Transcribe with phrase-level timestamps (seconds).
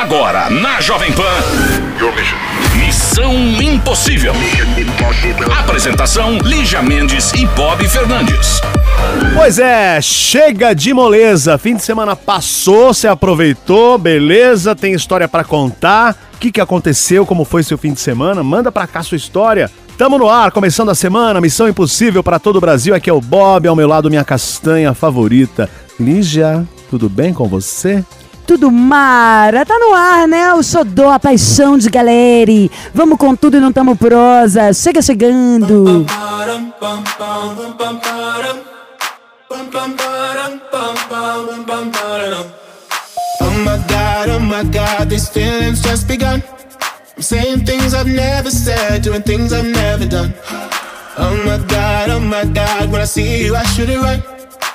[0.00, 1.24] Agora, na Jovem Pan.
[2.76, 4.32] Missão Impossível.
[5.58, 8.60] Apresentação: Lígia Mendes e Bob Fernandes.
[9.34, 11.58] Pois é, chega de moleza.
[11.58, 14.76] Fim de semana passou, você aproveitou, beleza?
[14.76, 16.16] Tem história pra contar.
[16.32, 17.26] O que, que aconteceu?
[17.26, 18.44] Como foi seu fim de semana?
[18.44, 19.68] Manda pra cá sua história.
[19.98, 22.94] Tamo no ar, começando a semana, Missão Impossível pra todo o Brasil.
[22.94, 25.68] Aqui é o Bob, ao meu lado minha castanha favorita.
[25.98, 28.04] Lígia, tudo bem com você?
[28.48, 30.54] Tudo Mara, tá no ar, né?
[30.54, 32.50] O Xodó, a paixão de galera.
[32.94, 34.72] Vamos com tudo e não tamo prosa.
[34.72, 36.06] Chega chegando.
[43.40, 46.42] Oh my god, oh my god, these feelings just begun.
[47.16, 50.32] I'm saying things I've never said, doing things I've never done.
[51.18, 54.37] Oh my god, oh my god, when I see you, I should it right.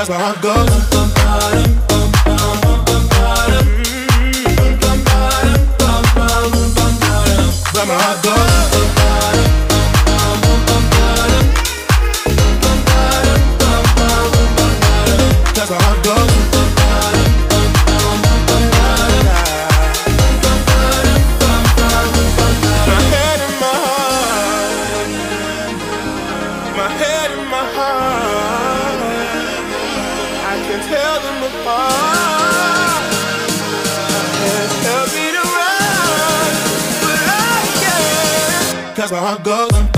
[0.00, 1.09] That's where I go,
[38.96, 39.89] Cause where I go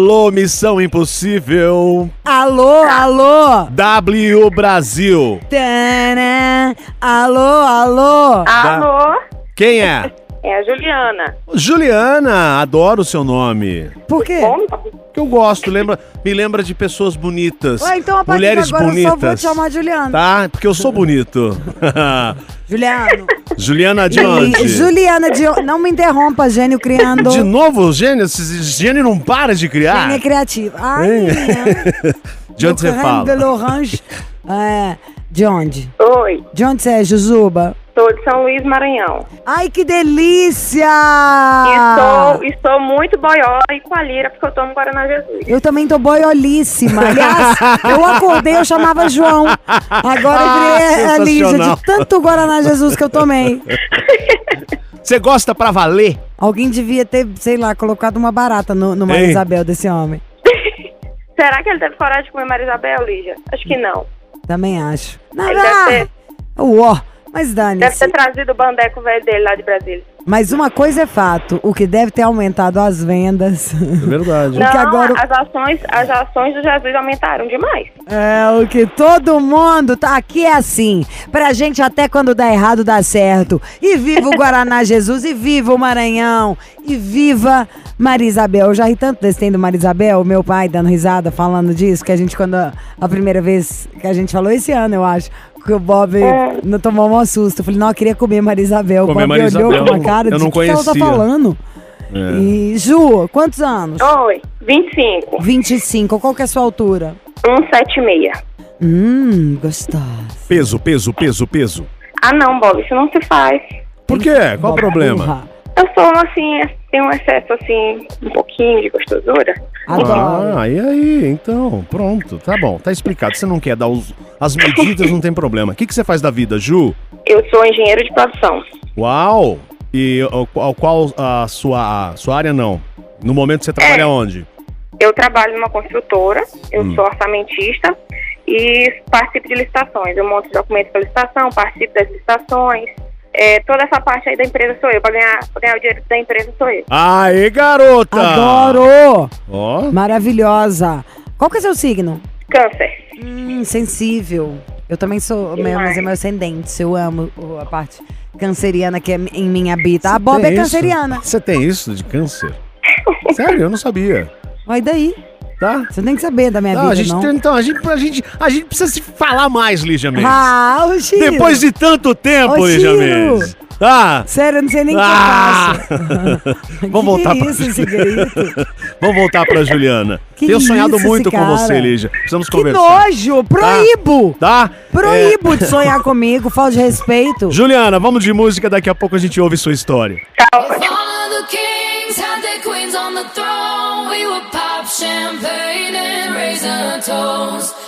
[0.00, 2.08] Alô, Missão Impossível.
[2.24, 3.66] Alô, alô.
[3.70, 5.38] W Brasil.
[5.50, 6.74] Tana.
[6.98, 8.44] Alô, alô.
[8.48, 9.18] Alô,
[9.54, 10.10] Quem é?
[10.42, 11.36] É a Juliana.
[11.54, 13.90] Juliana, adoro o seu nome.
[14.08, 14.40] Por quê?
[14.40, 14.66] Como?
[15.12, 17.82] Que eu gosto, lembra, me lembra de pessoas bonitas.
[17.82, 19.40] Ué, então a partir mulheres de agora eu só vou bonitas.
[19.40, 20.10] te chamar Juliana.
[20.10, 20.48] Tá?
[20.50, 21.60] Porque eu sou bonito.
[22.68, 23.26] Juliano.
[23.58, 24.68] Juliana de onde?
[24.68, 25.42] Juliana de...
[25.62, 27.30] Não me interrompa, gênio criando.
[27.30, 28.24] De novo, gênio?
[28.24, 30.06] Esse gênio não para de criar.
[30.08, 30.76] Gênio criativo.
[30.78, 31.26] Ai.
[32.56, 33.24] De onde você fala?
[33.82, 34.02] de.
[34.46, 34.96] É,
[35.30, 35.90] de onde?
[35.98, 37.74] Oi, De onde você é, Jujuba?
[37.96, 39.26] Sou de São Luís, Maranhão.
[39.46, 40.86] Ai, que delícia!
[41.66, 45.44] Estou, estou muito boiola e com a lira porque eu tomo Guaraná Jesus.
[45.46, 47.02] Eu também tô boiolíssima.
[47.06, 49.46] Aliás, eu acordei, eu chamava João.
[49.90, 51.76] Agora eu virei Ah, a Lígia sensacional.
[51.76, 53.62] de tanto Guaraná Jesus que eu tomei.
[55.02, 56.18] Você gosta pra valer?
[56.38, 59.30] Alguém devia ter, sei lá, colocado uma barata no, no Maria Ei.
[59.30, 60.20] Isabel desse homem.
[61.38, 63.34] Será que ele teve coragem de comer Maria Isabel, Lígia?
[63.52, 64.06] Acho que não.
[64.46, 65.18] Também acho.
[65.34, 65.62] Não, Ele não.
[65.86, 66.10] deve ter,
[66.58, 66.98] Uó,
[67.32, 67.98] mas deve dane-se.
[67.98, 70.02] ter trazido o bandeco velho dele lá de Brasília.
[70.26, 73.72] Mas uma coisa é fato, o que deve ter aumentado as vendas.
[73.74, 74.58] É verdade.
[74.60, 77.86] Não, agora- as ações, as ações do Jesus aumentaram demais.
[78.06, 81.06] É o que todo mundo tá aqui é assim.
[81.32, 83.60] Pra gente até quando dá errado dá certo.
[83.80, 87.66] E viva o Guaraná Jesus e viva o Maranhão e viva
[87.98, 88.66] Maria Isabel.
[88.66, 92.04] Eu já ri tanto desse tem do Maria Isabel, meu pai dando risada falando disso,
[92.04, 95.04] que a gente quando a, a primeira vez que a gente falou esse ano, eu
[95.04, 95.30] acho,
[95.64, 96.14] que o Bob
[96.64, 97.60] não tomou um susto.
[97.60, 99.06] Eu falei, não, eu queria comer Maria Isabel.
[99.06, 100.78] Comer o Bob Maria olhou Isabel, com uma cara eu de não que, que ela
[100.84, 101.56] tá conhecia." falando.
[102.12, 102.38] É.
[102.40, 104.00] E, Ju, quantos anos?
[104.02, 105.40] Oi, 25.
[105.42, 106.18] 25.
[106.18, 107.14] Qual que é a sua altura?
[107.44, 108.32] 176.
[108.82, 110.04] Hum, gostosa.
[110.48, 111.86] Peso, peso, peso, peso.
[112.22, 113.60] Ah, não, Bob, isso não se faz.
[114.06, 114.30] Por quê?
[114.60, 115.24] Qual o Bob, problema?
[115.24, 115.42] burra.
[115.76, 119.54] Eu sou, assim, tenho um excesso, assim, um pouquinho de gostosura.
[119.86, 120.58] Adoro.
[120.58, 121.26] Ah, e aí?
[121.26, 122.38] Então, pronto.
[122.38, 123.36] Tá bom, tá explicado.
[123.36, 125.72] Você não quer dar os- as medidas, não tem problema.
[125.72, 126.94] O que, que você faz da vida, Ju?
[127.26, 128.62] Eu sou engenheiro de produção.
[128.98, 129.58] Uau!
[129.92, 130.20] E
[130.52, 132.80] qual, qual a sua, a sua área, não?
[133.22, 134.06] No momento você trabalha É.
[134.06, 134.46] onde?
[135.00, 136.94] Eu trabalho numa construtora, eu Hum.
[136.94, 137.96] sou orçamentista
[138.46, 140.16] e participo de licitações.
[140.16, 142.90] Eu monto documentos para licitação, participo das licitações.
[143.32, 145.00] É, toda essa parte aí da empresa sou eu.
[145.00, 146.84] Para ganhar, pra ganhar o dinheiro da empresa sou eu.
[146.90, 148.20] Aê, garota!
[148.20, 149.30] Adoro!
[149.48, 151.04] Ó, Maravilhosa.
[151.38, 152.20] Qual que é seu signo?
[152.50, 152.90] Câncer.
[153.22, 154.58] Hum, sensível.
[154.88, 156.82] Eu também sou, meu, mas é meu ascendente.
[156.82, 157.30] Eu amo
[157.60, 158.02] a parte
[158.38, 160.10] canceriana que é em mim habita.
[160.10, 160.62] A Bob é isso?
[160.62, 161.20] canceriana.
[161.22, 162.52] Você tem isso de câncer?
[163.32, 164.30] Sério, eu não sabia.
[164.66, 165.14] Olha daí.
[165.60, 165.84] Tá?
[165.90, 167.32] Você tem que saber da minha Não, a vida, gente, não?
[167.32, 170.26] então, a gente, a, gente, a gente precisa se falar mais, Lígia Mendes.
[170.26, 171.30] Ah, o Giro.
[171.32, 172.94] Depois de tanto tempo, Ô, Lígia.
[172.94, 173.54] Mendes.
[173.82, 175.72] Ah, Sério, eu não sei nem o que Ah!
[175.90, 176.58] eu faço.
[176.90, 178.66] Vamos voltar que pra isso, esse grito?
[179.00, 180.20] Vamos voltar pra Juliana.
[180.36, 182.08] Que Tenho sonhado isso, muito esse com você, Lígia.
[182.10, 183.04] Precisamos Que conversar.
[183.06, 183.44] nojo!
[183.44, 184.36] Proíbo!
[184.40, 184.70] Tá?
[184.90, 187.48] Proíbo de sonhar comigo, falta de respeito.
[187.48, 190.16] É, Juliana, vamos de música, daqui a pouco a gente ouve sua história.
[190.36, 190.58] Tá
[194.10, 197.79] we would pop champagne and raise our toast.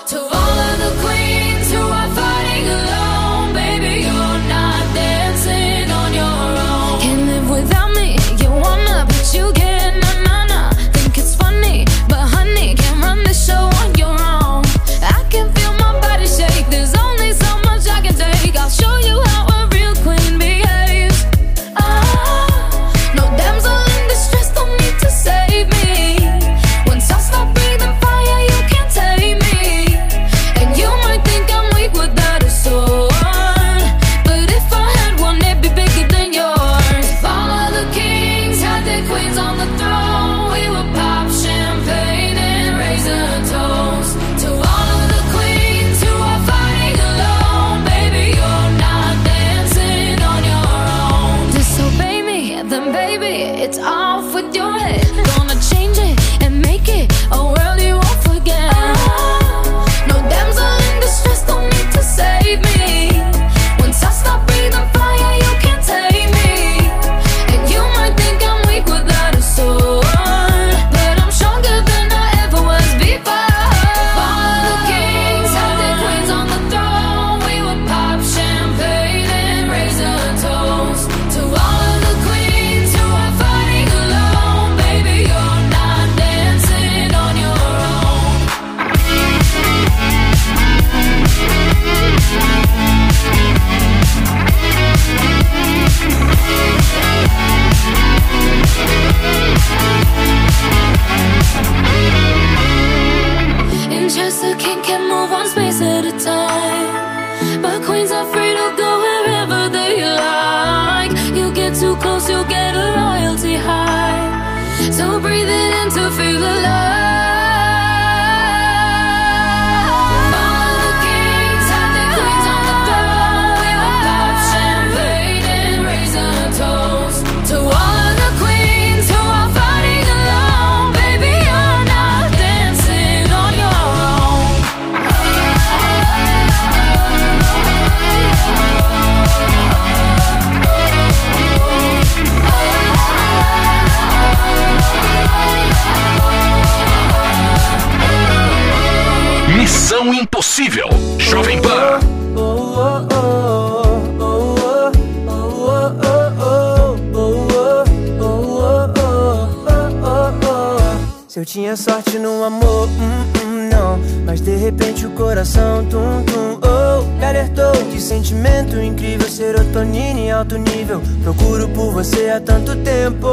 [161.33, 163.99] Se eu tinha sorte no amor, hum, hum, não.
[164.27, 167.73] Mas de repente o coração, tum, tum, oh, me alertou.
[167.91, 171.01] Que sentimento incrível, serotonina em alto nível.
[171.23, 173.29] Procuro por você há tanto tempo.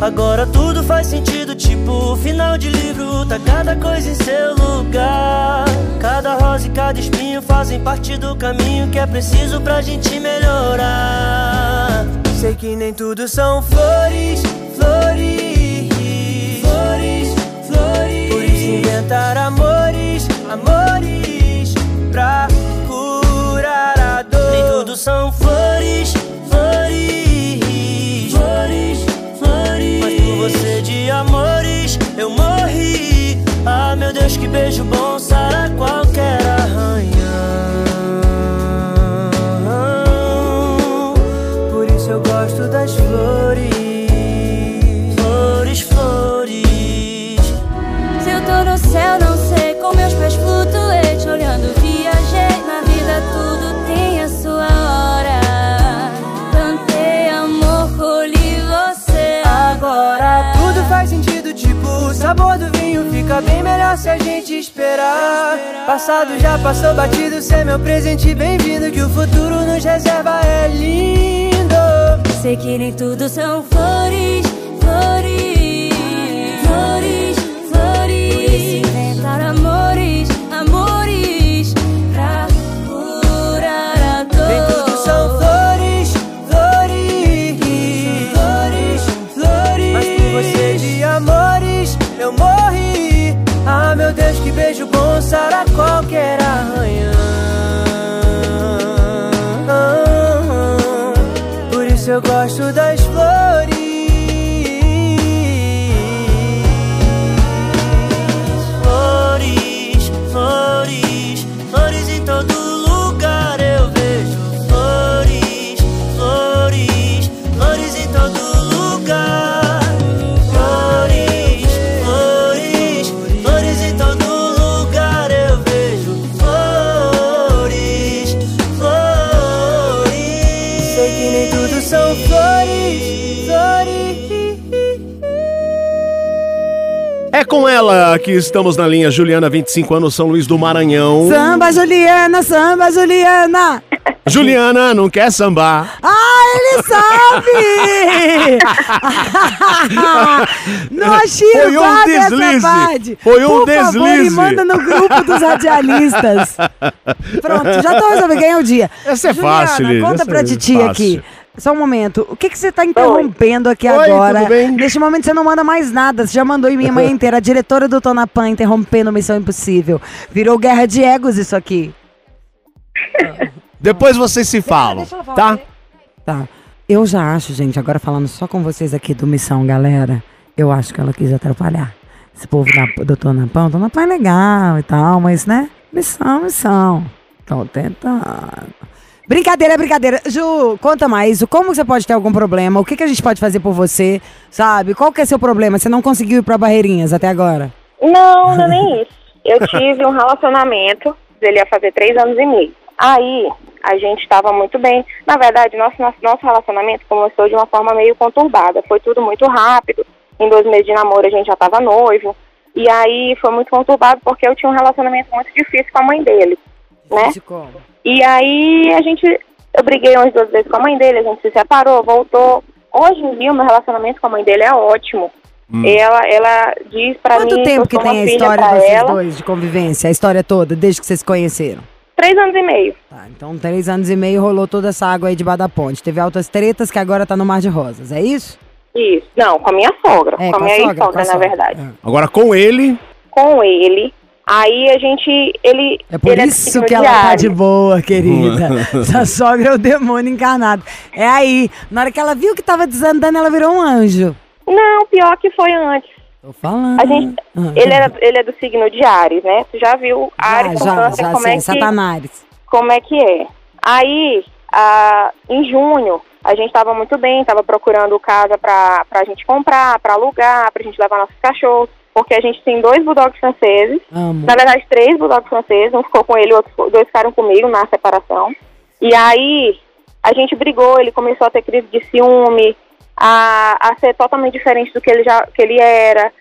[0.00, 3.24] Agora tudo faz sentido, tipo final de livro.
[3.24, 5.64] Tá cada coisa em seu lugar.
[6.00, 12.04] Cada rosa e cada espinho fazem parte do caminho que é preciso pra gente melhorar.
[12.40, 14.42] Sei que nem tudo são flores,
[19.04, 21.74] cantar amores, amores
[22.10, 22.48] pra
[22.86, 24.50] curar a dor.
[24.50, 26.23] Nem tudo são flores.
[65.04, 65.86] Esperar.
[65.86, 68.90] Passado já passou batido, cê é meu presente bem-vindo.
[68.90, 71.74] Que o futuro nos reserva é lindo.
[72.40, 74.46] Sei que nem tudo são flores,
[74.80, 75.53] flores,
[93.66, 97.12] Ah, meu Deus, que beijo bom sara qualquer arranhão.
[101.72, 103.03] Por isso eu gosto das
[137.54, 141.28] com ela que estamos na linha Juliana, 25 anos, São Luís do Maranhão.
[141.28, 143.80] Samba, Juliana, samba, Juliana.
[144.26, 145.98] Juliana, não quer sambar?
[146.02, 148.58] Ah, ele sabe!
[150.90, 152.60] Noxinho, Foi um deslize.
[152.60, 153.18] parte.
[153.22, 154.26] Foi um Por favor, deslize.
[154.26, 156.56] e manda no grupo dos radialistas.
[157.40, 158.90] Pronto, já tô resolvendo, ganhei o dia.
[159.06, 160.90] Essa é Juliana, fácil, conta essa pra é titia fácil.
[160.90, 161.22] aqui.
[161.56, 164.40] Só um momento, o que que você tá interrompendo aqui Oi, agora?
[164.40, 164.72] tudo bem?
[164.72, 167.36] Neste momento você não manda mais nada, você já mandou em minha manhã inteira.
[167.36, 170.00] A diretora do Tonapan interrompendo Missão Impossível.
[170.32, 171.94] Virou guerra de egos isso aqui.
[173.80, 175.58] Depois vocês se falam, deixa falar, tá?
[176.24, 176.48] Tá.
[176.88, 180.22] Eu já acho, gente, agora falando só com vocês aqui do Missão, galera,
[180.56, 181.94] eu acho que ela quis atrapalhar.
[182.36, 185.70] Esse povo da, do Tonapão, Tonapão é legal e tal, mas, né?
[185.92, 187.06] Missão, missão.
[187.46, 188.22] Tô tentando.
[189.26, 190.20] Brincadeira, brincadeira.
[190.26, 191.42] Ju, conta mais.
[191.44, 192.78] Como você pode ter algum problema?
[192.78, 194.20] O que, que a gente pode fazer por você?
[194.50, 194.94] Sabe?
[194.94, 195.78] Qual que é seu problema?
[195.78, 197.72] Você não conseguiu ir pra Barreirinhas até agora?
[198.02, 199.12] Não, não é nem isso.
[199.44, 202.74] Eu tive um relacionamento, ele ia fazer três anos e meio.
[202.98, 203.48] Aí,
[203.82, 205.04] a gente estava muito bem.
[205.26, 208.82] Na verdade, nosso, nosso, nosso relacionamento começou de uma forma meio conturbada.
[208.86, 210.04] Foi tudo muito rápido.
[210.38, 212.36] Em dois meses de namoro, a gente já estava noivo.
[212.74, 216.22] E aí, foi muito conturbado porque eu tinha um relacionamento muito difícil com a mãe
[216.22, 216.58] dele,
[217.14, 217.30] né?
[218.04, 219.24] E aí, a gente...
[219.76, 222.62] Eu briguei umas duas vezes com a mãe dele, a gente se separou, voltou.
[222.92, 225.30] Hoje em dia, o meu relacionamento com a mãe dele é ótimo.
[225.84, 229.12] Ela, ela diz pra Quanto mim tempo que tem a história desses ela.
[229.12, 230.06] dois de convivência?
[230.08, 231.82] A história toda, desde que vocês se conheceram?
[232.14, 232.94] Três anos e meio.
[233.10, 236.00] Tá, então três anos e meio rolou toda essa água aí debaixo da ponte.
[236.02, 238.56] Teve altas tretas que agora tá no Mar de Rosas, é isso?
[238.94, 239.26] Isso.
[239.36, 240.36] Não, com a minha sogra.
[240.38, 241.48] É, com a minha sogra, ex-sogra, com a na sogra.
[241.48, 241.80] verdade.
[241.80, 241.86] É.
[242.06, 242.96] Agora com ele,
[243.30, 244.14] Com ele.
[244.46, 245.58] Aí a gente.
[245.62, 245.98] Ele.
[246.10, 248.68] É por ele do isso signo que ela tá de boa, querida.
[249.04, 250.82] Sua sogra é o demônio encarnado.
[251.12, 254.36] É aí, na hora que ela viu que tava desandando, ela virou um anjo.
[254.66, 256.10] Não, pior que foi antes.
[256.42, 257.00] Tô falando.
[257.00, 257.36] A gente.
[257.56, 259.64] Ah, Ele, era, ele é do signo de Ares, né?
[259.72, 262.46] Tu já viu Ares com já, já, câncer, já, como, sim, é que, Satanás.
[262.66, 263.46] como é que é?
[263.82, 269.46] Aí, ah, em junho, a gente tava muito bem, tava procurando casa pra, pra gente
[269.46, 271.88] comprar, pra alugar, pra gente levar nossos cachorros.
[272.14, 274.00] Porque a gente tem dois bulldogs franceses.
[274.14, 274.46] Amo.
[274.46, 275.92] Na verdade, três bulldogs franceses.
[275.92, 278.54] Um ficou com ele, outros, dois ficaram comigo na separação.
[279.00, 279.78] E aí,
[280.22, 282.76] a gente brigou, ele começou a ter crise de ciúme,
[283.16, 286.32] a, a ser totalmente diferente do que ele, já, que ele era.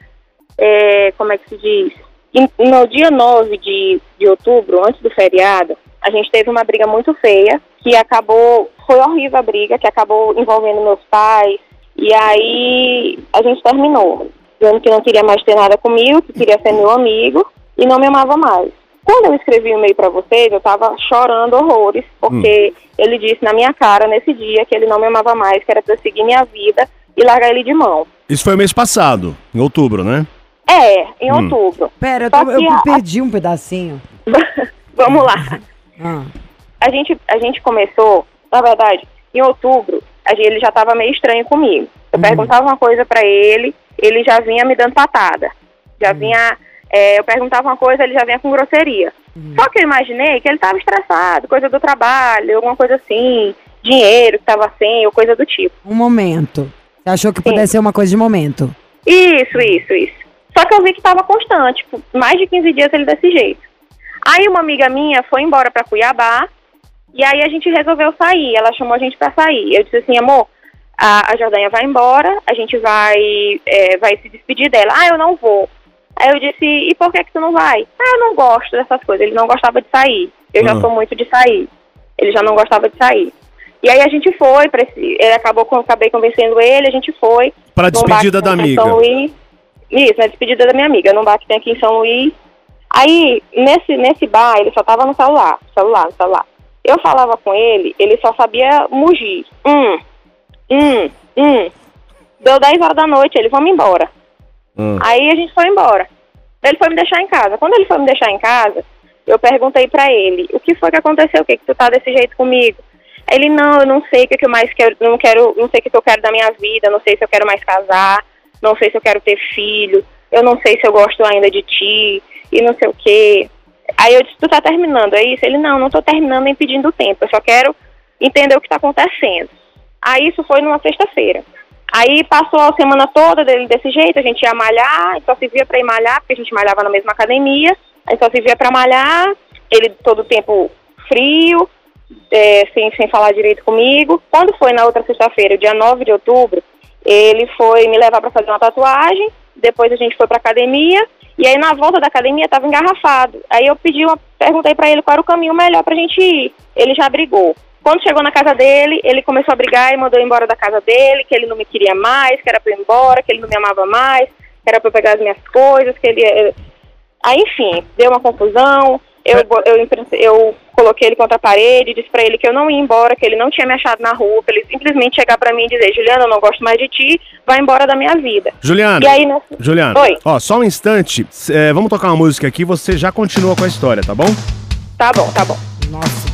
[0.58, 1.94] É, como é que se diz?
[2.34, 6.88] E no dia 9 de, de outubro, antes do feriado, a gente teve uma briga
[6.88, 11.60] muito feia, que acabou, foi horrível a briga, que acabou envolvendo meus pais,
[11.96, 14.30] e aí a gente terminou,
[14.64, 17.46] dizendo que não queria mais ter nada comigo, que queria ser meu amigo,
[17.78, 18.72] e não me amava mais.
[19.06, 23.52] Quando eu escrevi o e-mail pra vocês, eu tava chorando horrores, porque ele disse na
[23.54, 26.24] minha cara, nesse dia, que ele não me amava mais, que era pra eu seguir
[26.24, 28.08] minha vida e largar ele de mão.
[28.30, 30.26] isso foi mês passado, em outubro, né?
[30.68, 31.44] É, em Hum.
[31.44, 31.92] outubro.
[32.00, 34.02] Pera, eu, tô- eu a- perdi um pedacinho.
[34.96, 35.36] Vamos lá.
[36.04, 36.24] Ah,
[36.82, 41.12] A gente, a gente começou, na verdade, em outubro, a gente- ele já estava meio
[41.12, 41.88] estranho comigo.
[42.12, 45.50] Eu perguntava uma coisa pra ele, ele já vinha me dando patada.
[46.02, 46.58] Já vinha.
[46.92, 49.12] é, eu perguntava uma coisa, ele já vinha com grosseria.
[49.60, 54.38] Só que eu imaginei que ele estava estressado, coisa do trabalho, alguma coisa assim, dinheiro
[54.38, 55.74] que estava sem, ou coisa do tipo.
[55.86, 56.72] um momento.
[57.04, 57.50] Você achou que Sim.
[57.50, 58.74] pudesse ser uma coisa de momento?
[59.06, 60.24] Isso, isso, isso.
[60.56, 63.62] Só que eu vi que estava constante, tipo, mais de 15 dias ele desse jeito.
[64.26, 66.48] Aí uma amiga minha foi embora para Cuiabá
[67.14, 68.56] e aí a gente resolveu sair.
[68.56, 69.76] Ela chamou a gente para sair.
[69.76, 70.48] Eu disse assim, amor,
[70.98, 73.16] a, a Jordanha vai embora, a gente vai,
[73.66, 74.92] é, vai se despedir dela.
[74.94, 75.70] Ah, eu não vou.
[76.16, 77.88] Aí eu disse, e por que que tu não vai?
[78.00, 79.26] Ah, eu não gosto dessas coisas.
[79.26, 80.32] Ele não gostava de sair.
[80.54, 80.82] Eu já Ah.
[80.82, 81.68] sou muito de sair.
[82.18, 83.34] Ele já não gostava de sair.
[83.82, 87.12] E aí a gente foi para esse, ele acabou com, acabei convencendo ele, a gente
[87.20, 88.82] foi Pra num despedida da amiga.
[88.82, 89.32] São Luís.
[89.92, 92.32] Isso, na despedida da minha amiga, num bar que tem aqui em São Luís.
[92.90, 96.46] Aí, nesse, nesse bar, ele só tava no celular, celular, no celular.
[96.84, 99.46] Eu falava com ele, ele só sabia mugir.
[99.66, 99.98] Hum,
[100.70, 101.72] hum, hum.
[102.40, 104.10] Deu 10 horas da noite, ele, vamos embora.
[104.78, 104.98] Hum.
[105.02, 106.08] Aí a gente foi embora.
[106.64, 107.58] Ele foi me deixar em casa.
[107.58, 108.84] Quando ele foi me deixar em casa,
[109.26, 111.42] eu perguntei pra ele, o que foi que aconteceu?
[111.42, 112.78] O que que tu tá desse jeito comigo?
[113.32, 115.80] Ele, não, eu não sei o que, que eu mais quero, não quero, não sei
[115.80, 118.24] o que, que eu quero da minha vida, não sei se eu quero mais casar,
[118.62, 121.62] não sei se eu quero ter filho, eu não sei se eu gosto ainda de
[121.62, 123.50] ti, e não sei o quê.
[123.98, 125.46] Aí eu disse, tu tá terminando, é isso?
[125.46, 127.74] Ele, não, não tô terminando nem pedindo tempo, eu só quero
[128.20, 129.50] entender o que tá acontecendo.
[130.06, 131.44] Aí isso foi numa sexta-feira.
[131.96, 135.48] Aí passou a semana toda dele desse jeito, a gente ia malhar, a só se
[135.48, 138.42] via pra ir malhar, porque a gente malhava na mesma academia, a gente só se
[138.42, 139.32] via pra malhar,
[139.70, 140.72] ele todo o tempo
[141.08, 141.70] frio,
[142.32, 144.22] é, sem, sem falar direito comigo.
[144.32, 146.64] Quando foi na outra sexta-feira, dia 9 de outubro,
[147.06, 151.08] ele foi me levar pra fazer uma tatuagem, depois a gente foi pra academia,
[151.38, 153.40] e aí na volta da academia tava engarrafado.
[153.50, 156.54] Aí eu pedi uma, perguntei pra ele qual era o caminho melhor pra gente ir.
[156.76, 157.56] Ele já brigou.
[157.84, 160.80] Quando chegou na casa dele, ele começou a brigar e mandou eu embora da casa
[160.82, 163.42] dele, que ele não me queria mais, que era pra eu ir embora, que ele
[163.42, 166.24] não me amava mais, que era pra eu pegar as minhas coisas, que ele.
[166.24, 166.54] eh,
[167.26, 169.00] Aí, enfim, deu uma confusão.
[169.26, 169.88] Eu, eu,
[170.20, 173.26] eu coloquei ele contra a parede, disse pra ele que eu não ia embora, que
[173.26, 175.94] ele não tinha me achado na rua, pra ele simplesmente chegar pra mim e dizer:
[175.94, 178.52] Juliana, eu não gosto mais de ti, vai embora da minha vida.
[178.62, 179.00] Juliana.
[179.06, 179.98] E aí, nessa- Juliana.
[180.02, 180.18] Oi.
[180.26, 181.26] Ó, só um instante.
[181.50, 184.26] É, vamos tocar uma música aqui, você já continua com a história, tá bom?
[184.98, 185.58] Tá bom, tá bom.
[185.90, 186.33] Nossa.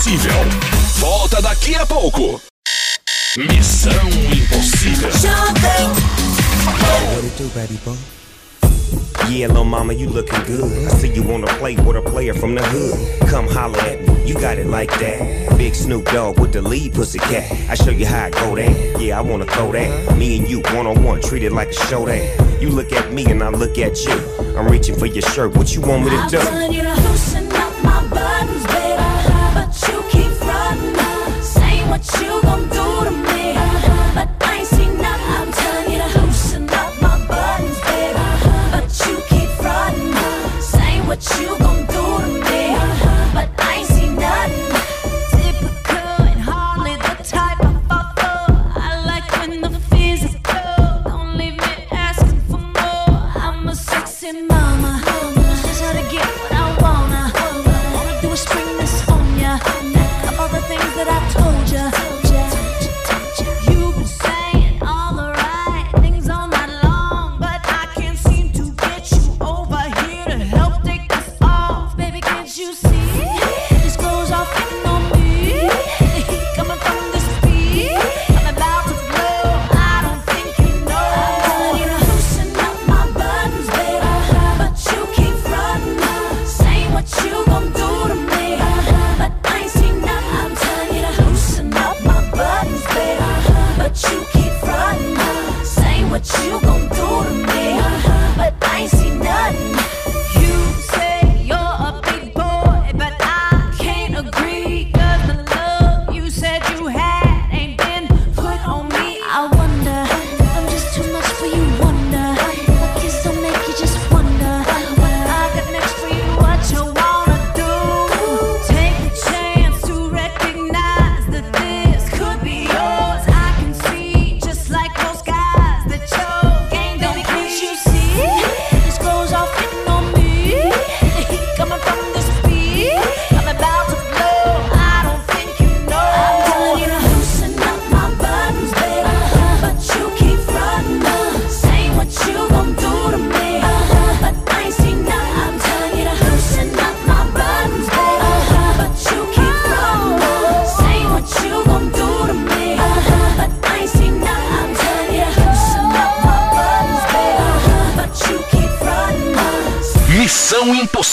[0.00, 0.32] Impossível.
[0.96, 2.40] Volta daqui a pouco.
[3.36, 3.92] Missão
[4.32, 5.10] Impossível.
[7.10, 7.94] What it do, baby boy?
[9.28, 10.64] Yeah, little mama, you looking good.
[10.86, 13.28] I see you wanna play with a player from the hood.
[13.28, 15.58] Come holler at me, you got it like that.
[15.58, 17.52] Big Snoop Dogg with the lead pussycat.
[17.68, 18.72] I show you how I go there.
[18.98, 20.16] Yeah, I wanna throw that.
[20.16, 22.22] Me and you one on one, treat it like a show that.
[22.58, 24.16] You look at me and I look at you.
[24.56, 25.54] I'm reaching for your shirt.
[25.54, 26.38] What you want me to I'm do?
[31.90, 33.54] What you gon' do to me.
[34.14, 35.34] But I ain't seen nothing.
[35.36, 35.52] I'm
[36.70, 38.26] up my buttons, baby.
[38.74, 40.14] But you keep frontin',
[41.08, 41.59] what you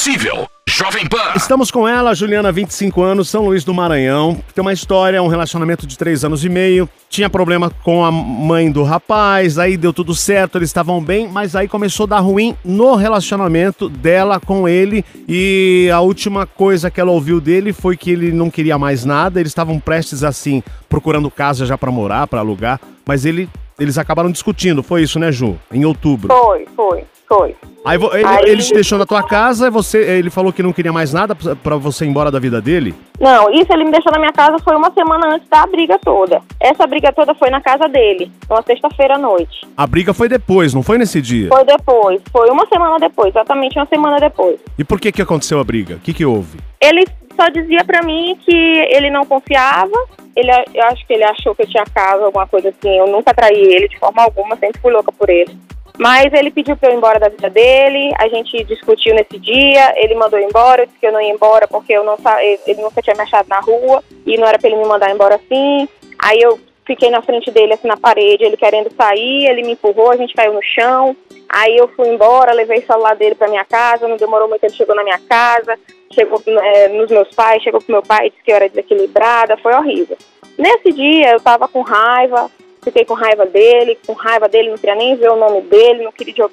[0.08, 0.48] Missão Impossível.
[0.70, 1.34] Jovem Pan.
[1.36, 4.38] Estamos com ela, Juliana, 25 anos, São Luís do Maranhão.
[4.54, 6.88] Tem uma história, um relacionamento de 3 anos e meio.
[7.10, 11.56] Tinha problema com a mãe do rapaz, aí deu tudo certo, eles estavam bem, mas
[11.56, 15.04] aí começou a dar ruim no relacionamento dela com ele.
[15.28, 19.40] E a última coisa que ela ouviu dele foi que ele não queria mais nada.
[19.40, 23.50] Eles estavam prestes assim, procurando casa já pra morar, pra alugar, mas ele.
[23.80, 25.56] Eles acabaram discutindo, foi isso, né, Ju?
[25.72, 26.30] Em outubro.
[26.36, 27.56] Foi, foi, foi.
[27.86, 30.92] Aí, ele, Aí- ele te deixou na tua casa, você, ele falou que não queria
[30.92, 32.94] mais nada pra pra você ir embora da vida dele?
[33.20, 36.42] Não, isso ele me deixou na minha casa foi uma semana antes da briga toda.
[36.60, 39.62] Essa briga toda foi na casa dele, numa sexta-feira à noite.
[39.76, 41.48] A briga foi depois, não foi nesse dia?
[41.50, 44.60] Foi depois, foi uma semana depois, exatamente uma semana depois.
[44.78, 45.96] E por que que aconteceu a briga?
[45.96, 46.58] O que que houve?
[46.82, 49.98] Ele só dizia pra mim que ele não confiava.
[50.36, 52.96] Ele, eu acho que ele achou que eu tinha casa, alguma coisa assim.
[52.98, 55.58] Eu nunca traí ele de forma alguma, sempre fui louca por ele.
[55.98, 58.14] Mas ele pediu pra eu ir embora da vida dele.
[58.20, 59.94] A gente discutiu nesse dia.
[59.98, 60.84] Ele mandou embora.
[60.84, 62.18] Eu disse que eu não ia embora porque eu não
[62.66, 65.36] ele nunca tinha me achado na rua e não era pra ele me mandar embora
[65.36, 65.88] assim.
[66.20, 69.48] Aí eu fiquei na frente dele, assim, na parede, ele querendo sair.
[69.48, 71.16] Ele me empurrou, a gente caiu no chão.
[71.50, 74.08] Aí eu fui embora, levei o celular dele pra minha casa.
[74.08, 75.78] Não demorou muito, ele chegou na minha casa.
[76.14, 79.58] Chegou eh, nos meus pais, chegou pro meu pai, disse que eu era desequilibrada.
[79.58, 80.18] Foi horrível.
[80.58, 82.50] Nesse dia eu tava com raiva,
[82.88, 86.12] fiquei com raiva dele, com raiva dele, não queria nem ver o nome dele, não
[86.12, 86.50] queria.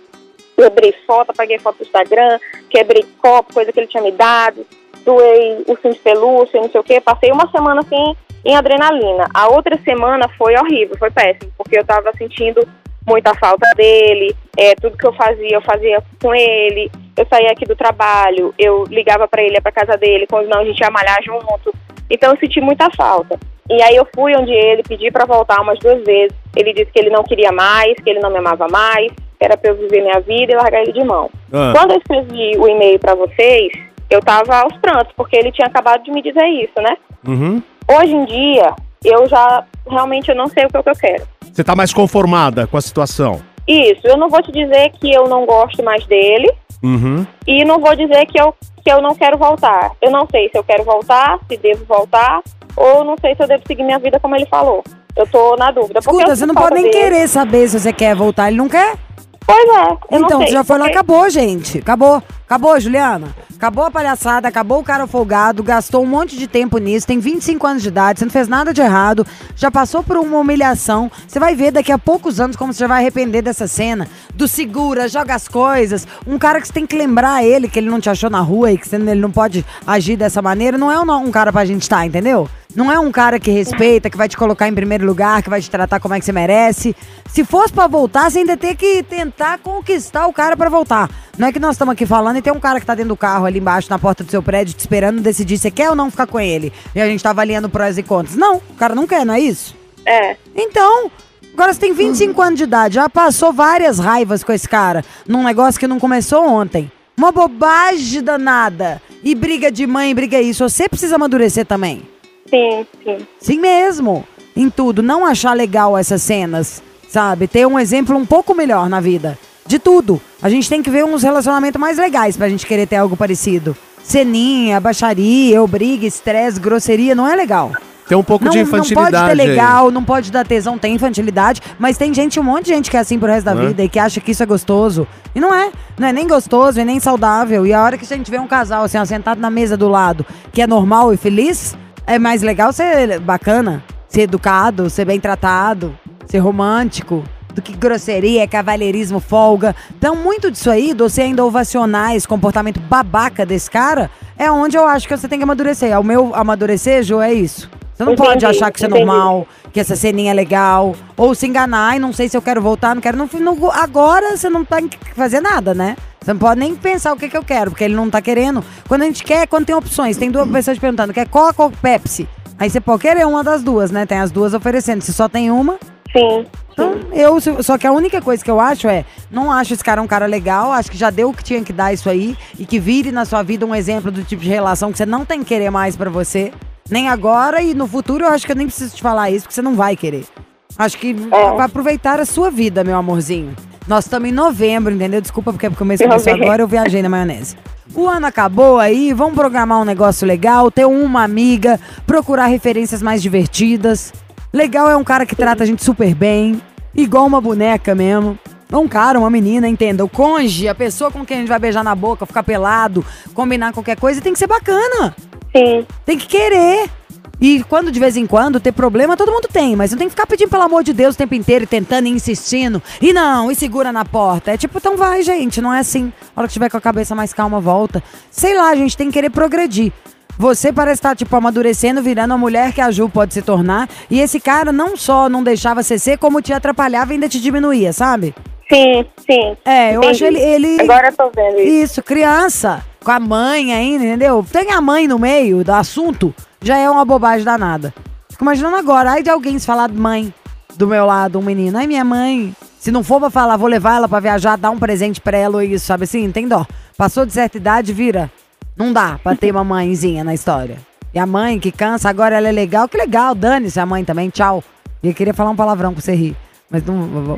[0.56, 2.38] Quebrei foto, apaguei foto do Instagram,
[2.70, 4.64] quebrei copo, coisa que ele tinha me dado,
[5.04, 7.00] doei ursinho de pelúcia, não sei o quê.
[7.00, 9.28] Passei uma semana assim em adrenalina.
[9.34, 12.66] A outra semana foi horrível, foi péssimo, porque eu tava sentindo
[13.06, 16.90] muita falta dele, é, tudo que eu fazia, eu fazia com ele.
[17.16, 20.60] Eu saía aqui do trabalho, eu ligava pra ele, ia pra casa dele, quando não,
[20.60, 21.72] a gente ia malhar junto.
[22.08, 23.38] Então eu senti muita falta.
[23.70, 26.36] E aí eu fui onde ele, pedi pra voltar umas duas vezes.
[26.56, 29.56] Ele disse que ele não queria mais, que ele não me amava mais, que era
[29.56, 31.30] pra eu viver minha vida e largar ele de mão.
[31.52, 31.72] Ah.
[31.74, 33.72] Quando eu escrevi o e-mail pra vocês,
[34.10, 36.96] eu tava aos prantos, porque ele tinha acabado de me dizer isso, né?
[37.26, 37.62] Uhum.
[37.98, 38.74] Hoje em dia,
[39.04, 41.28] eu já realmente eu não sei o que, é que eu quero.
[41.52, 43.40] Você tá mais conformada com a situação?
[43.66, 46.50] Isso, eu não vou te dizer que eu não gosto mais dele
[46.82, 47.26] Uhum.
[47.46, 49.92] e não vou dizer que eu, que eu não quero voltar.
[50.02, 52.42] Eu não sei se eu quero voltar, se devo voltar,
[52.76, 54.82] ou não sei se eu devo seguir minha vida como ele falou.
[55.16, 56.00] Eu tô na dúvida.
[56.00, 56.98] Escuta, você não pode nem dele.
[56.98, 58.48] querer saber se você quer voltar.
[58.48, 58.96] Ele não quer?
[59.46, 60.46] Pois é, então, sei.
[60.48, 61.78] você já foi lá, porque- acabou, gente.
[61.78, 62.22] Acabou.
[62.46, 63.28] Acabou, Juliana.
[63.56, 67.66] Acabou a palhaçada, acabou o cara folgado, gastou um monte de tempo nisso, tem 25
[67.66, 71.10] anos de idade, você não fez nada de errado, já passou por uma humilhação.
[71.26, 74.06] Você vai ver daqui a poucos anos como você já vai arrepender dessa cena.
[74.34, 76.06] Do segura, joga as coisas.
[76.26, 78.72] Um cara que você tem que lembrar ele, que ele não te achou na rua
[78.72, 81.82] e que ele não pode agir dessa maneira, não é um, um cara pra gente
[81.82, 82.48] estar, entendeu?
[82.74, 85.60] Não é um cara que respeita, que vai te colocar em primeiro lugar, que vai
[85.60, 86.94] te tratar como é que você merece.
[87.30, 91.08] Se fosse pra voltar, você ainda tem que tentar conquistar o cara pra voltar.
[91.38, 93.16] Não é que nós estamos aqui falando e tem um cara que tá dentro do
[93.16, 96.10] carro ali embaixo, na porta do seu prédio, te esperando decidir se quer ou não
[96.10, 96.72] ficar com ele.
[96.94, 98.36] E a gente tá avaliando prós e contras.
[98.36, 99.76] Não, o cara não quer, não é isso?
[100.04, 100.36] É.
[100.56, 101.10] Então,
[101.52, 105.44] agora você tem 25 anos de idade, já passou várias raivas com esse cara, num
[105.44, 106.90] negócio que não começou ontem.
[107.16, 109.00] Uma bobagem danada.
[109.22, 110.68] E briga de mãe, briga isso.
[110.68, 112.13] Você precisa amadurecer também.
[112.54, 113.26] Sim, sim.
[113.40, 114.24] Sim mesmo.
[114.56, 115.02] Em tudo.
[115.02, 117.48] Não achar legal essas cenas, sabe?
[117.48, 119.36] Ter um exemplo um pouco melhor na vida.
[119.66, 120.20] De tudo.
[120.40, 123.76] A gente tem que ver uns relacionamentos mais legais pra gente querer ter algo parecido.
[124.04, 127.72] Ceninha, baixaria, eu briga, estresse, grosseria, não é legal.
[128.06, 129.34] Tem um pouco Não, de não pode infantilidade.
[129.34, 129.48] ter aí.
[129.48, 132.98] legal, não pode dar tesão, tem infantilidade, mas tem gente, um monte de gente que
[132.98, 133.66] é assim pro resto da Não é?
[133.68, 135.08] vida e que acha que isso é gostoso.
[135.34, 135.72] E não é.
[135.98, 137.66] Não é nem gostoso e nem saudável.
[137.66, 139.88] E a hora que a gente vê um casal assim, ó, sentado na mesa do
[139.88, 141.74] lado, que é normal e feliz,
[142.06, 147.24] é mais legal ser bacana, ser educado, ser bem tratado, ser romântico.
[147.54, 149.76] Do que grosseria, cavalheirismo, folga.
[149.96, 154.76] Então, muito disso aí, de você ainda ovacionar esse comportamento babaca desse cara, é onde
[154.76, 155.96] eu acho que você tem que amadurecer.
[156.00, 157.70] O meu amadurecer, Ju, é isso.
[157.94, 159.04] Você não Entendi, pode achar que isso é entendi.
[159.04, 162.60] normal, que essa ceninha é legal, ou se enganar e não sei se eu quero
[162.60, 163.16] voltar, não quero.
[163.16, 165.96] Não, não- agora você não tem que fazer nada, né?
[166.20, 168.64] Você não pode nem pensar o que, que eu quero, porque ele não tá querendo.
[168.88, 172.28] Quando a gente quer, quando tem opções, tem duas pessoas perguntando, quer Coca ou Pepsi?
[172.58, 174.06] Aí você pode querer uma das duas, né?
[174.06, 175.02] Tem as duas oferecendo.
[175.02, 175.74] Se só tem uma,
[176.16, 176.46] Sim.
[176.72, 180.00] então, eu, só que a única coisa que eu acho é, não acho esse cara
[180.02, 182.64] um cara legal, acho que já deu o que tinha que dar isso aí, e
[182.64, 185.40] que vire na sua vida um exemplo do tipo de relação que você não tem
[185.40, 186.52] que querer mais pra você,
[186.90, 189.54] nem agora e no futuro eu acho que eu nem preciso te falar isso, porque
[189.54, 190.26] você não vai querer.
[190.76, 193.54] Acho que vai aproveitar a sua vida, meu amorzinho.
[193.86, 195.20] Nós estamos em novembro, entendeu?
[195.20, 197.56] Desculpa porque porque o mês começou agora, eu viajei na maionese.
[197.94, 203.22] O ano acabou aí, vamos programar um negócio legal, ter uma amiga, procurar referências mais
[203.22, 204.12] divertidas.
[204.52, 206.60] Legal é um cara que trata a gente super bem,
[206.94, 208.38] igual uma boneca mesmo.
[208.72, 210.04] Um cara, uma menina, entenda.
[210.04, 213.72] O conge, a pessoa com quem a gente vai beijar na boca, ficar pelado, combinar
[213.72, 215.14] qualquer coisa, tem que ser bacana.
[215.54, 215.86] Sim.
[216.04, 216.90] Tem que querer.
[217.40, 220.12] E quando de vez em quando ter problema, todo mundo tem, mas não tem que
[220.12, 222.82] ficar pedindo pelo amor de Deus o tempo inteiro e tentando e insistindo.
[223.00, 224.52] E não, e segura na porta.
[224.52, 226.12] É tipo, então vai, gente, não é assim.
[226.34, 228.02] A hora que tiver com a cabeça mais calma, volta.
[228.30, 229.92] Sei lá, a gente tem que querer progredir.
[230.36, 233.88] Você parece estar, tipo, amadurecendo, virando a mulher que a Ju pode se tornar.
[234.10, 237.40] E esse cara não só não deixava você ser, como te atrapalhava e ainda te
[237.40, 238.34] diminuía, sabe?
[238.68, 239.56] Sim, sim.
[239.64, 240.10] É, eu Entendi.
[240.10, 240.80] acho ele, ele.
[240.80, 241.68] Agora eu tô vendo isso.
[241.68, 244.44] Isso, criança, com a mãe ainda, entendeu?
[244.50, 247.94] Tem a mãe no meio do assunto, já é uma bobagem danada.
[248.30, 250.32] Fico imaginando agora, ai de alguém se falar de mãe
[250.76, 251.78] do meu lado, um menino.
[251.78, 252.54] Ai, minha mãe.
[252.78, 255.56] Se não for pra falar, vou levar ela pra viajar, dar um presente pra ela
[255.56, 256.30] ou isso, sabe assim?
[256.32, 256.66] Tem dó.
[256.96, 258.30] Passou de certa idade, vira.
[258.76, 260.78] Não dá pra ter uma mãezinha na história.
[261.12, 262.88] E a mãe que cansa, agora ela é legal.
[262.88, 264.64] Que legal, dane-se a mãe também, tchau.
[265.02, 266.36] E eu queria falar um palavrão pra você rir.
[266.70, 267.06] Mas não.
[267.06, 267.36] vou-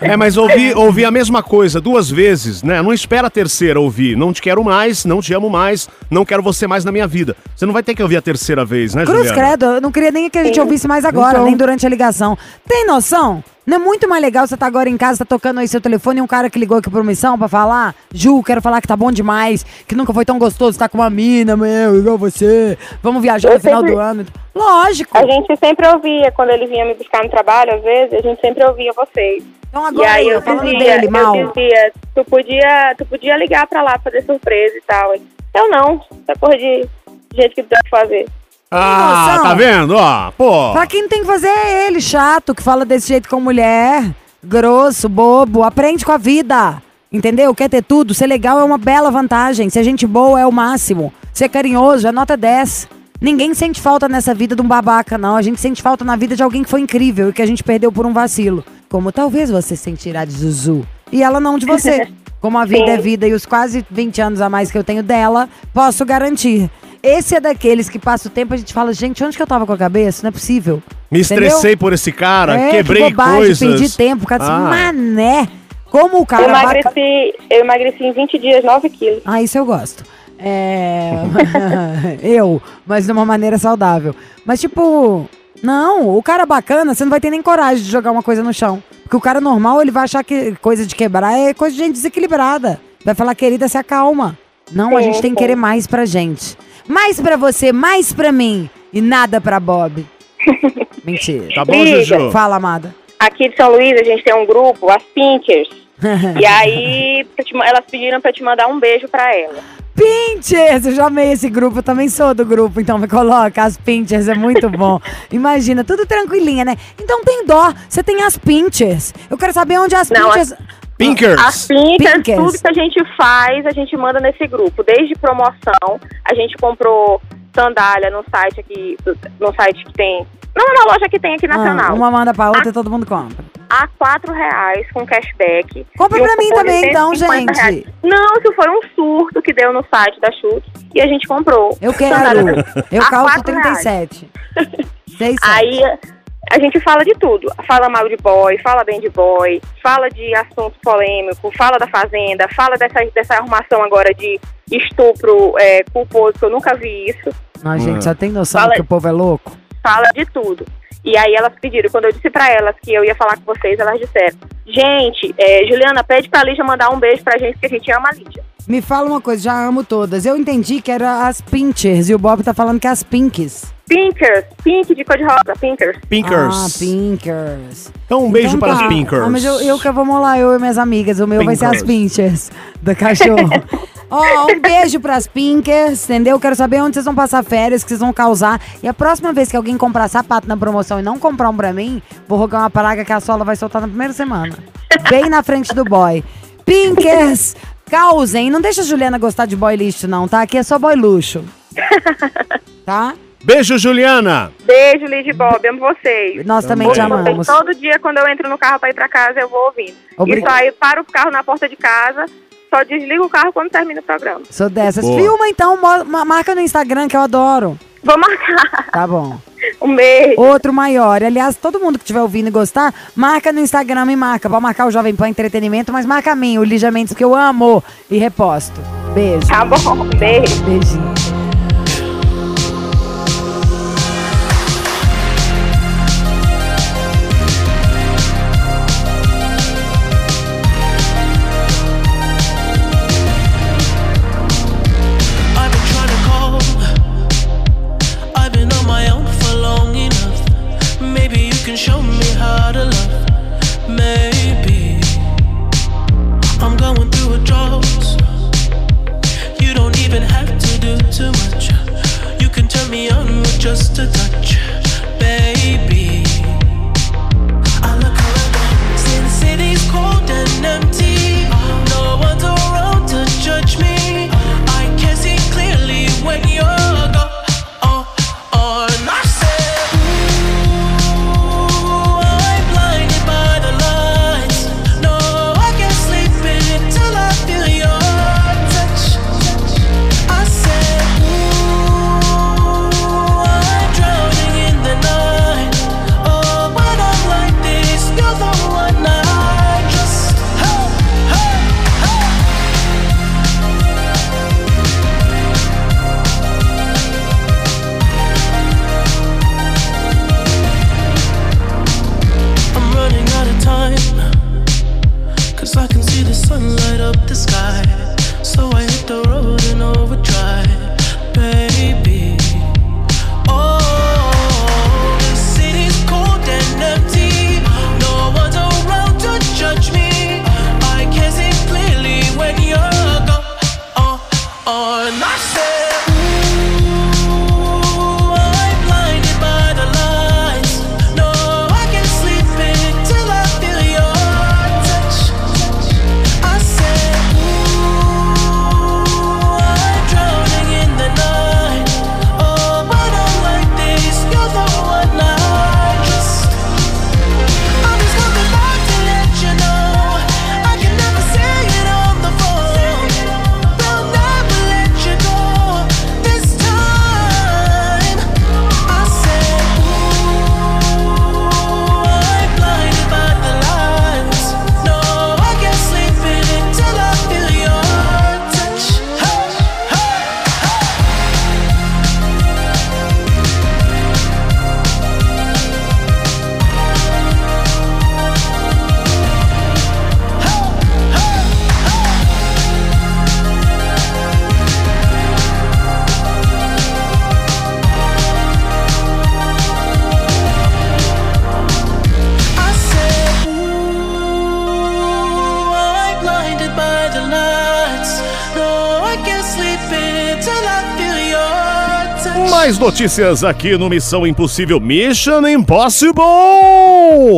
[0.00, 2.80] É, mas ouvir, ouvir a mesma coisa duas vezes, né?
[2.82, 4.16] Não espera a terceira ouvir.
[4.16, 7.34] Não te quero mais, não te amo mais, não quero você mais na minha vida.
[7.56, 9.38] Você não vai ter que ouvir a terceira vez, né, Cruz Juliana?
[9.40, 11.44] credo, eu não queria nem que a gente ouvisse mais agora, Então.
[11.46, 12.36] nem durante a ligação.
[12.68, 13.42] Tem noção?
[13.68, 16.20] Não é muito mais legal você tá agora em casa, tá tocando aí seu telefone
[16.20, 17.94] e um cara que ligou aqui por missão pra falar?
[18.14, 21.10] Ju, quero falar que tá bom demais, que nunca foi tão gostoso estar com uma
[21.10, 22.78] mina, meu, igual você.
[23.02, 24.26] Vamos viajar Eu no final sempre- do ano.
[24.54, 25.18] Lógico.
[25.18, 28.40] A gente sempre ouvia, quando ele vinha me buscar no trabalho, às vezes, a gente
[28.40, 29.44] sempre ouvia vocês.
[29.68, 31.36] Então E agora aí eu falando dizia, dele, mal.
[31.36, 35.12] eu dizia, tu podia, tu podia ligar pra lá, fazer surpresa e tal.
[35.54, 36.88] Eu não, essa porra de
[37.34, 38.26] jeito que deve fazer.
[38.70, 39.42] Ah, noção?
[39.44, 39.94] tá vendo?
[39.96, 40.72] Ó, pô.
[40.72, 45.08] Pra quem tem que fazer é ele, chato, que fala desse jeito com mulher, grosso,
[45.08, 46.82] bobo, aprende com a vida.
[47.10, 47.54] Entendeu?
[47.54, 51.12] Quer ter tudo, ser legal é uma bela vantagem, ser gente boa é o máximo,
[51.32, 52.88] ser carinhoso é nota 10.
[53.20, 55.34] Ninguém sente falta nessa vida de um babaca, não.
[55.34, 57.64] A gente sente falta na vida de alguém que foi incrível e que a gente
[57.64, 58.64] perdeu por um vacilo.
[58.88, 60.86] Como talvez você sentirá de Zuzu.
[61.10, 62.08] E ela não de você.
[62.40, 62.90] Como a vida Sim.
[62.92, 66.70] é vida e os quase 20 anos a mais que eu tenho dela, posso garantir.
[67.02, 69.46] Esse é daqueles que passa o tempo e a gente fala, gente, onde que eu
[69.46, 70.22] tava com a cabeça?
[70.22, 70.82] Não é possível.
[71.10, 71.46] Me Entendeu?
[71.48, 73.58] estressei por esse cara, É, quebrei que bobagem, coisas.
[73.58, 74.24] perdi tempo.
[74.24, 74.58] O cara disse, Ah.
[74.60, 75.48] mané,
[75.90, 76.48] como o Eu cara...
[76.52, 79.22] vaca- emagreci, eu emagreci em 20 dias 9 quilos.
[79.24, 80.04] Ah, isso eu gosto.
[80.38, 81.12] É...
[82.22, 84.14] eu, mas de uma maneira saudável.
[84.44, 85.28] Mas tipo,
[85.62, 88.52] não, o cara bacana, você não vai ter nem coragem de jogar uma coisa no
[88.52, 88.82] chão.
[89.04, 91.94] Porque o cara normal, ele vai achar que coisa de quebrar é coisa de gente
[91.94, 92.78] desequilibrada.
[93.04, 94.36] Vai falar, querida, se acalma.
[94.70, 96.54] Não, a Sim, gente tem que querer mais pra gente.
[96.88, 98.68] Mais pra você, mais pra mim.
[98.92, 100.04] E nada pra Bob.
[101.04, 101.46] Mentira.
[101.54, 102.02] Tá bom, Liga.
[102.02, 102.30] Juju?
[102.32, 102.94] Fala, amada.
[103.18, 105.68] Aqui de São Luís a gente tem um grupo, as Pinkers.
[106.40, 109.58] e aí te elas pediram pra eu te mandar um beijo pra ela.
[109.98, 110.86] Pinchers!
[110.86, 114.28] Eu já amei esse grupo, eu também sou do grupo, então me coloca as Pinchers,
[114.28, 115.00] é muito bom.
[115.32, 116.76] Imagina, tudo tranquilinha, né?
[117.02, 119.12] Então tem dó, você tem as Pinchers.
[119.28, 120.54] Eu quero saber onde as Não, Pinchers...
[120.98, 121.40] Pinkers.
[121.40, 122.38] As pincas, Pinkers.
[122.38, 124.82] tudo que a gente faz, a gente manda nesse grupo.
[124.82, 127.20] Desde promoção, a gente comprou
[127.54, 128.96] sandália no site aqui,
[129.40, 130.26] no site que tem.
[130.56, 131.94] Não, na loja que tem aqui Ah, nacional.
[131.94, 133.44] uma manda pra outra e todo mundo compra.
[133.70, 135.86] A quatro reais com cashback.
[135.96, 137.60] Compra pra mim também, então, 150 gente.
[137.62, 137.84] reais.
[138.02, 141.76] Não, isso foi um surto que deu no site da Chute e a gente comprou.
[141.80, 142.86] Eu Sandália quero.
[142.90, 143.82] Eu a calço quatro reais.
[143.82, 144.30] 37.
[145.18, 145.80] 6, Aí
[146.50, 147.48] a gente fala de tudo.
[147.66, 152.48] Fala mal de boy, fala bem de boy, fala de assunto polêmico, fala da fazenda,
[152.54, 157.30] fala dessa, dessa arrumação agora de estupro é, culposo, que eu nunca vi isso.
[157.62, 159.56] Não, gente, só tem noção Fala que o povo é louco?
[159.82, 160.64] Fala de tudo.
[161.04, 163.78] E aí elas pediram, quando eu disse pra elas que eu ia falar com vocês,
[163.78, 167.68] elas disseram, gente, é, Juliana, pede pra Lígia mandar um beijo pra gente, que a
[167.68, 168.44] gente ama a Lígia.
[168.66, 170.26] Me fala uma coisa, já amo todas.
[170.26, 173.77] Eu entendi que era as Pinchers e o Bob tá falando que é as Pinks.
[173.88, 175.98] Pinkers, pink de cor de rosa, Pinkers.
[176.08, 176.54] Pinkers.
[176.54, 177.92] Ah, Pinkers.
[178.04, 178.82] Então um beijo Então para tá.
[178.84, 179.22] as Pinkers.
[179.22, 181.20] Ah, mas eu, eu que vou lá, eu e minhas amigas.
[181.20, 181.88] O meu vai ser as Pinkers.
[181.88, 182.50] Pinchers
[182.82, 183.48] do cachorro.
[184.10, 186.40] Ó, um beijo pras Pinkers, entendeu?
[186.40, 188.60] Quero saber onde vocês vão passar férias, que vocês vão causar.
[188.82, 191.72] E a próxima vez que alguém comprar sapato na promoção e não comprar um pra
[191.72, 194.56] mim, vou rogar uma praga que a sola vai soltar na primeira semana.
[195.10, 196.24] Bem na frente do boy.
[196.64, 197.54] Pinkers,
[197.90, 198.50] causem.
[198.50, 200.40] Não deixa a Juliana gostar de boy lixo, não, tá?
[200.42, 201.44] Aqui é só boy luxo.
[202.86, 203.12] Tá?
[203.42, 204.50] Beijo, Juliana.
[204.64, 206.44] Beijo, Lidia e Bob, amo vocês.
[206.44, 207.46] Nós também te amamos.
[207.46, 209.94] Todo dia, quando eu entro no carro pra ir pra casa, eu vou ouvindo.
[210.16, 212.26] Obri- E só aí paro o carro na porta de casa,
[212.68, 214.40] só desligo o carro quando termina o programa.
[214.50, 215.04] Sou dessas.
[215.04, 215.18] Boa.
[215.20, 215.78] Filma então,
[216.26, 217.78] marca no Instagram que eu adoro.
[218.02, 218.90] Vou marcar.
[218.92, 219.38] Tá bom.
[219.82, 220.40] Um beijo.
[220.40, 221.20] Outro maior.
[221.22, 224.48] Aliás, todo mundo que estiver ouvindo e gostar, marca no Instagram, me marca.
[224.48, 227.34] Pode marcar o Jovem Pan Entretenimento, mas marca a mim, o Lígia Mendes, que eu
[227.34, 228.80] amo e reposto.
[229.14, 229.48] Beijo.
[229.48, 230.62] Tá bom, beijo.
[230.64, 231.47] Beijinho.
[412.88, 416.22] Notícias aqui no Missão Impossível Mission Impossible!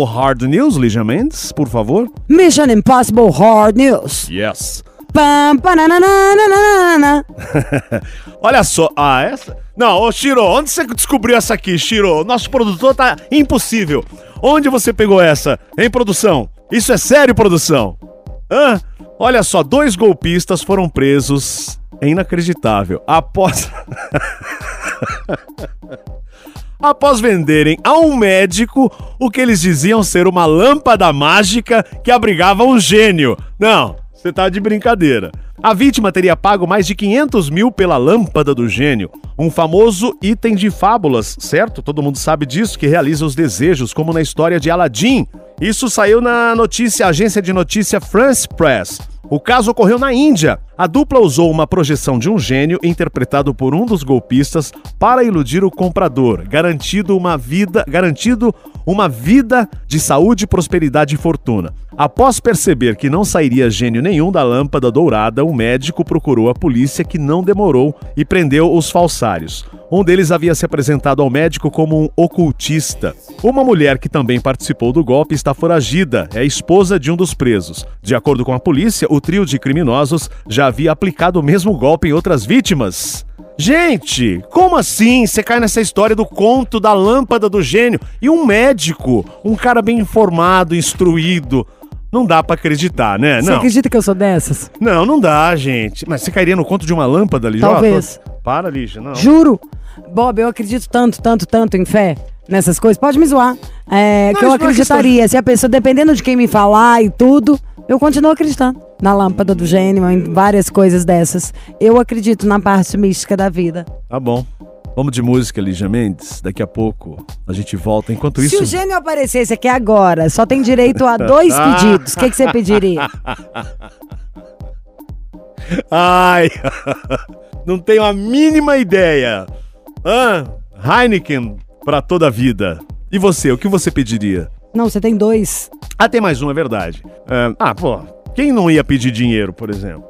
[0.07, 2.09] Hard News, Lígia Mendes, por favor.
[2.29, 4.29] Mission Impossible Hard News.
[4.29, 4.85] Yes.
[5.13, 7.27] Pam, pananana.
[8.41, 9.57] Olha só, ah, essa.
[9.77, 12.23] Não, ô Shiro, onde você descobriu essa aqui, Shiro?
[12.23, 14.05] Nosso produtor tá impossível.
[14.41, 15.59] Onde você pegou essa?
[15.77, 16.49] Em produção?
[16.71, 17.99] Isso é sério, produção?
[18.49, 18.81] Hã?
[19.19, 21.81] Olha só, dois golpistas foram presos.
[22.01, 23.03] É inacreditável.
[23.05, 23.69] Após.
[26.83, 32.65] Após venderem a um médico o que eles diziam ser uma lâmpada mágica que abrigava
[32.65, 33.37] um gênio.
[33.59, 35.31] Não, você tá de brincadeira.
[35.63, 40.55] A vítima teria pago mais de 500 mil pela lâmpada do gênio, um famoso item
[40.55, 41.83] de fábulas, certo?
[41.83, 45.27] Todo mundo sabe disso, que realiza os desejos, como na história de Aladdin.
[45.61, 49.03] Isso saiu na notícia, agência de notícia France Press.
[49.29, 50.59] O caso ocorreu na Índia.
[50.81, 55.63] A dupla usou uma projeção de um gênio interpretado por um dos golpistas para iludir
[55.63, 58.51] o comprador, garantido uma vida, garantido
[58.87, 61.75] uma vida de saúde, prosperidade e fortuna.
[61.95, 67.05] Após perceber que não sairia gênio nenhum da lâmpada dourada, o médico procurou a polícia
[67.05, 69.67] que não demorou e prendeu os falsários.
[69.93, 73.15] Um deles havia se apresentado ao médico como um ocultista.
[73.43, 77.85] Uma mulher que também participou do golpe está foragida, é esposa de um dos presos.
[78.01, 82.09] De acordo com a polícia, o trio de criminosos já havia aplicado o mesmo golpe
[82.09, 83.25] em outras vítimas.
[83.59, 88.47] Gente, como assim você cai nessa história do conto da lâmpada do gênio e um
[88.47, 91.67] médico, um cara bem informado, instruído?
[92.11, 93.41] Não dá pra acreditar, né?
[93.43, 93.59] Você Não.
[93.59, 94.71] acredita que eu sou dessas?
[94.81, 96.09] Não, não dá, gente.
[96.09, 97.69] Mas você cairia no conto de uma lâmpada, Lígia?
[97.69, 98.19] Talvez.
[98.27, 99.15] Ó, tô- Para, Lígia, não.
[99.15, 99.61] Juro.
[100.13, 102.17] Bob, eu acredito tanto, tanto, tanto em fé
[102.49, 102.99] nessas coisas.
[102.99, 103.55] Pode me zoar.
[103.91, 105.29] É, Não, que eu é acreditaria.
[105.29, 108.81] Se a pessoa, dependendo de quem me falar e tudo, eu continuo acreditando.
[109.03, 111.53] Na lâmpada do gênio, em várias coisas dessas.
[111.81, 113.85] Eu acredito na parte mística da vida.
[114.09, 114.45] Tá bom.
[114.95, 116.41] Vamos de música, Lígia Mendes.
[116.41, 118.13] Daqui a pouco a gente volta.
[118.13, 118.63] Enquanto Se isso.
[118.63, 122.15] o gênio aparecesse aqui agora, só tem direito a dois pedidos.
[122.15, 123.09] O que, que você pediria?
[125.91, 126.51] Ai!
[127.65, 129.47] Não tenho a mínima ideia.
[130.05, 130.45] Ah,
[131.03, 132.81] Heineken pra toda a vida.
[133.13, 134.49] E você, o que você pediria?
[134.75, 135.71] Não, você tem dois.
[135.99, 137.03] Ah, tem mais um, é verdade.
[137.29, 138.01] É, ah, pô,
[138.35, 140.05] quem não ia pedir dinheiro, por exemplo?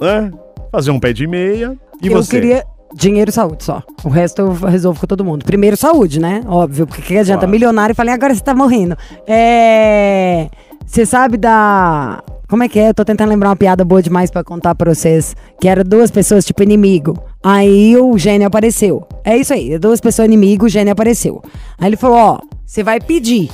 [0.00, 0.30] Hã?
[0.70, 1.76] Fazer um pé de meia.
[2.02, 2.30] E eu você?
[2.40, 2.64] queria
[2.94, 3.82] dinheiro e saúde só.
[4.04, 5.44] O resto eu resolvo com todo mundo.
[5.44, 6.42] Primeiro saúde, né?
[6.46, 7.50] Óbvio, porque que adianta Claro.
[7.52, 8.96] milionário e falei, agora você tá morrendo.
[9.26, 10.48] É.
[10.86, 12.22] Você sabe da.
[12.48, 12.88] Como é que é?
[12.88, 15.36] Eu tô tentando lembrar uma piada boa demais pra contar pra vocês.
[15.60, 17.14] Que era duas pessoas, tipo, inimigo.
[17.44, 19.06] Aí o gênio apareceu.
[19.22, 21.42] É isso aí, duas pessoas inimigo, o gênio apareceu.
[21.78, 23.50] Aí ele falou: ó, você vai pedir.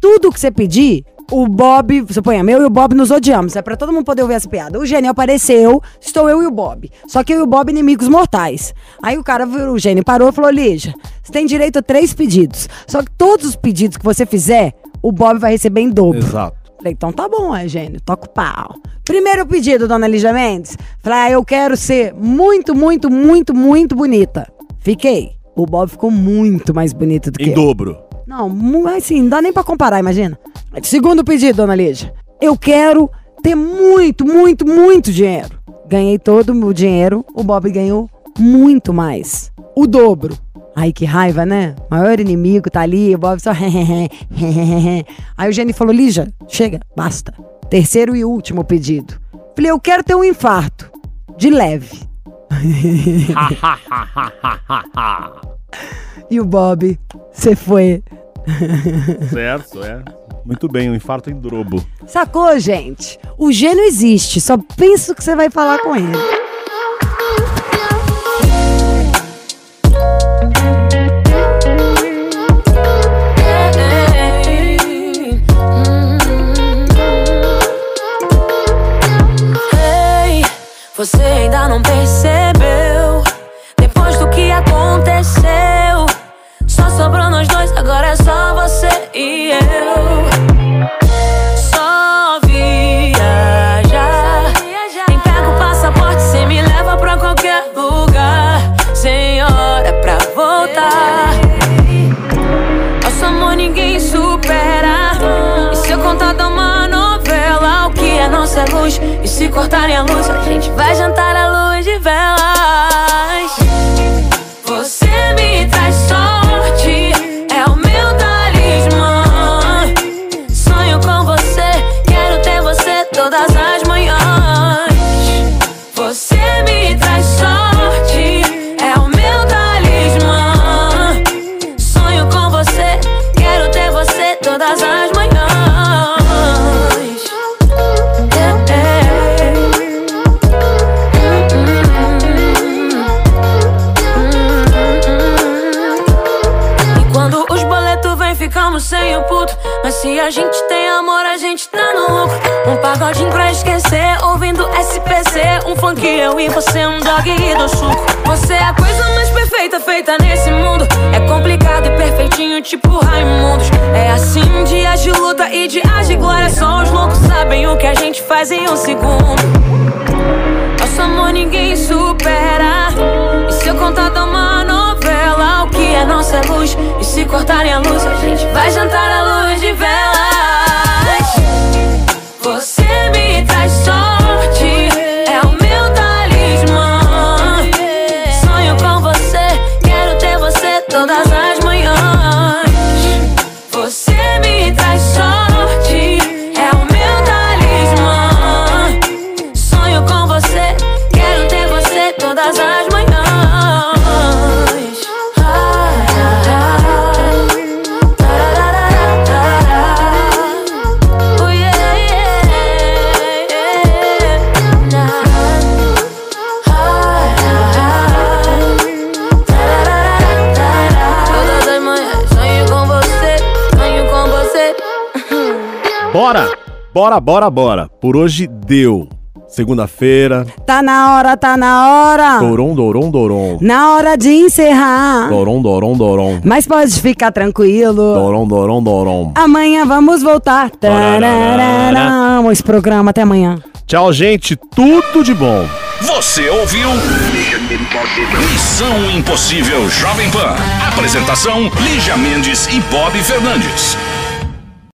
[0.00, 3.54] Tudo que você pedir, o Bob, suponha, eu e o Bob nos odiamos.
[3.56, 4.78] É pra todo mundo poder ouvir essa piada.
[4.78, 6.90] O gênio apareceu, estou eu e o Bob.
[7.06, 8.74] Só que eu e o Bob inimigos mortais.
[9.02, 12.68] Aí o cara, o gênio parou e falou: Lígia, você tem direito a três pedidos.
[12.86, 16.18] Só que todos os pedidos que você fizer, o Bob vai receber em dobro.
[16.18, 16.56] Exato.
[16.78, 18.74] Falei, então tá bom, é gênio, toca o pau.
[19.04, 20.76] Primeiro pedido, dona Lígia Mendes.
[21.00, 24.52] Falei, ah, eu quero ser muito, muito, muito, muito bonita.
[24.80, 25.32] Fiquei.
[25.54, 27.54] O Bob ficou muito mais bonito do que Em eu.
[27.54, 27.96] dobro.
[28.32, 30.38] Não, assim, não dá nem pra comparar, imagina.
[30.82, 32.14] Segundo pedido, dona Lígia.
[32.40, 33.10] Eu quero
[33.42, 35.50] ter muito, muito, muito dinheiro.
[35.86, 38.08] Ganhei todo o meu dinheiro, o Bob ganhou
[38.38, 39.52] muito mais.
[39.76, 40.34] O dobro.
[40.74, 41.76] Ai, que raiva, né?
[41.90, 43.50] Maior inimigo tá ali, o Bob só.
[45.36, 47.34] Aí o Gênio falou: Lígia, chega, basta.
[47.68, 49.12] Terceiro e último pedido.
[49.54, 50.90] Falei: eu quero ter um infarto.
[51.36, 52.00] De leve.
[56.32, 56.98] E o Bob,
[57.30, 58.02] você foi.
[59.30, 60.02] Certo, é.
[60.44, 61.84] Muito bem, um infarto em drobo.
[62.06, 63.18] Sacou, gente?
[63.38, 66.16] O gênio existe, só penso que você vai falar com ele.
[80.24, 80.42] Ei,
[80.96, 81.80] você ainda não
[89.14, 89.56] e eu.
[91.56, 93.82] Só viajar.
[95.08, 98.60] Nem pega o passaporte, cê me leva pra qualquer lugar.
[98.94, 101.30] Sem hora pra voltar.
[103.04, 105.12] Nosso amor ninguém supera.
[105.72, 109.00] E se eu contar de uma novela, o que é nossa luz?
[109.22, 112.41] E se cortarem a luz, a gente vai jantar à luz de velas.
[156.12, 158.06] Eu e você, um dog e do suco.
[158.26, 160.86] Você é a coisa mais perfeita feita nesse mundo.
[161.10, 163.66] É complicado e perfeitinho, tipo Raimundos.
[163.94, 166.50] É assim, dias de luta e dias de glória.
[166.50, 169.24] Só os loucos sabem o que a gente faz em um segundo.
[170.78, 172.88] Nosso amor ninguém supera.
[173.48, 176.76] E se eu contar dar uma novela, o que é nossa é luz.
[177.00, 179.21] E se cortarem a luz, a gente vai jantar à
[226.94, 227.18] Bora!
[227.18, 227.88] Bora, bora.
[228.00, 229.08] Por hoje deu.
[229.48, 230.46] Segunda-feira.
[230.66, 232.38] Tá na hora, tá na hora.
[232.38, 233.58] Doron, doron, doron.
[233.60, 235.28] Na hora de encerrar.
[235.28, 236.40] Doron, doron, doron.
[236.44, 238.14] Mas pode ficar tranquilo.
[238.14, 239.32] Doron, doron, doron.
[239.34, 240.70] Amanhã vamos voltar.
[240.70, 242.42] Tararara.
[242.50, 243.58] Esse programa até amanhã.
[243.86, 244.56] Tchau, gente.
[244.56, 245.66] Tudo de bom.
[246.02, 246.88] Você ouviu?
[248.52, 250.56] Missão Impossível Jovem Pan.
[250.88, 253.96] Apresentação: Lígia Mendes e Bob Fernandes.